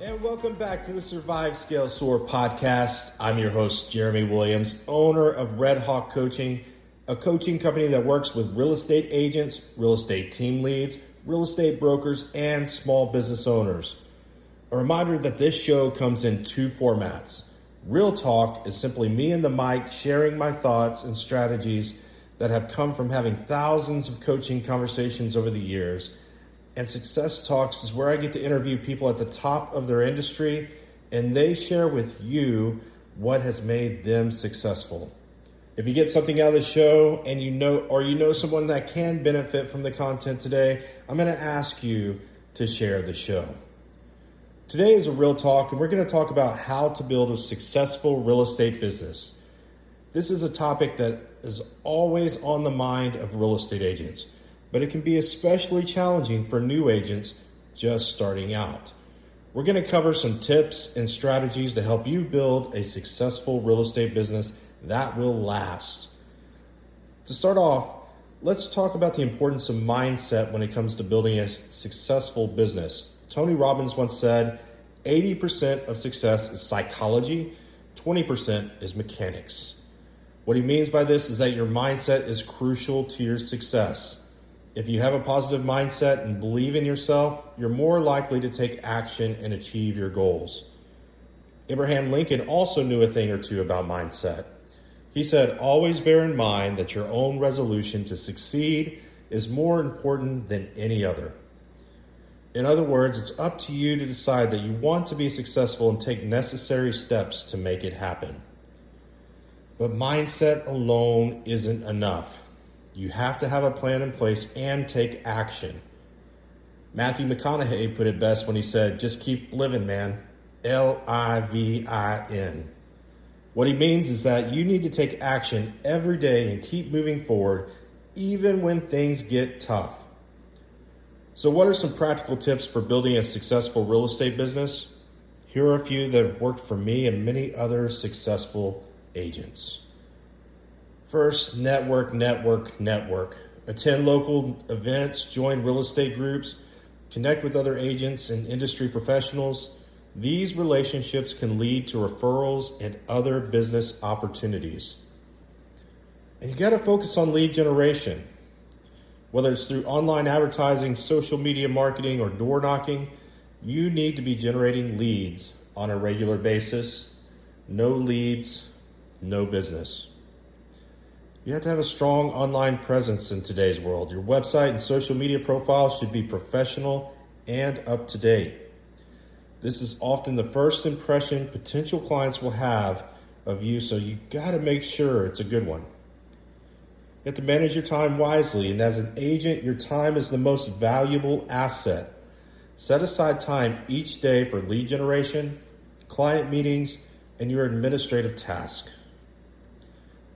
[0.00, 3.16] And welcome back to the Survive Scale Soar podcast.
[3.18, 6.64] I'm your host, Jeremy Williams, owner of Red Hawk Coaching,
[7.08, 11.80] a coaching company that works with real estate agents, real estate team leads, real estate
[11.80, 13.96] brokers, and small business owners.
[14.70, 17.54] A reminder that this show comes in two formats.
[17.84, 22.00] Real Talk is simply me and the mic sharing my thoughts and strategies
[22.38, 26.16] that have come from having thousands of coaching conversations over the years.
[26.78, 30.00] And Success Talks is where I get to interview people at the top of their
[30.00, 30.70] industry
[31.10, 32.78] and they share with you
[33.16, 35.12] what has made them successful.
[35.76, 38.68] If you get something out of the show and you know or you know someone
[38.68, 42.20] that can benefit from the content today, I'm going to ask you
[42.54, 43.48] to share the show.
[44.68, 47.38] Today is a real talk and we're going to talk about how to build a
[47.38, 49.42] successful real estate business.
[50.12, 54.26] This is a topic that is always on the mind of real estate agents,
[54.70, 57.40] but it can be especially challenging for new agents
[57.74, 58.92] just starting out.
[59.54, 63.80] We're going to cover some tips and strategies to help you build a successful real
[63.80, 64.52] estate business
[64.84, 66.08] that will last.
[67.26, 67.88] To start off,
[68.42, 73.16] let's talk about the importance of mindset when it comes to building a successful business.
[73.30, 74.60] Tony Robbins once said
[75.04, 77.52] 80% of success is psychology,
[77.96, 79.80] 20% is mechanics.
[80.44, 84.24] What he means by this is that your mindset is crucial to your success.
[84.74, 88.80] If you have a positive mindset and believe in yourself, you're more likely to take
[88.82, 90.70] action and achieve your goals.
[91.68, 94.46] Abraham Lincoln also knew a thing or two about mindset.
[95.12, 100.48] He said, Always bear in mind that your own resolution to succeed is more important
[100.48, 101.32] than any other.
[102.54, 105.90] In other words, it's up to you to decide that you want to be successful
[105.90, 108.40] and take necessary steps to make it happen.
[109.78, 112.38] But mindset alone isn't enough.
[112.98, 115.80] You have to have a plan in place and take action.
[116.92, 120.18] Matthew McConaughey put it best when he said, just keep living, man.
[120.64, 122.68] L I V I N.
[123.54, 127.22] What he means is that you need to take action every day and keep moving
[127.22, 127.70] forward,
[128.16, 129.94] even when things get tough.
[131.34, 134.92] So, what are some practical tips for building a successful real estate business?
[135.46, 138.84] Here are a few that have worked for me and many other successful
[139.14, 139.82] agents.
[141.08, 143.38] First, network, network, network.
[143.66, 146.56] Attend local events, join real estate groups,
[147.10, 149.78] connect with other agents and industry professionals.
[150.14, 154.96] These relationships can lead to referrals and other business opportunities.
[156.42, 158.26] And you got to focus on lead generation.
[159.30, 163.08] Whether it's through online advertising, social media marketing, or door knocking,
[163.62, 167.14] you need to be generating leads on a regular basis.
[167.66, 168.72] No leads,
[169.20, 170.07] no business.
[171.48, 174.12] You have to have a strong online presence in today's world.
[174.12, 177.16] Your website and social media profile should be professional
[177.46, 178.52] and up to date.
[179.62, 183.02] This is often the first impression potential clients will have
[183.46, 185.80] of you, so you got to make sure it's a good one.
[185.80, 190.36] You have to manage your time wisely, and as an agent, your time is the
[190.36, 192.10] most valuable asset.
[192.76, 195.58] Set aside time each day for lead generation,
[196.08, 196.98] client meetings,
[197.40, 198.90] and your administrative tasks.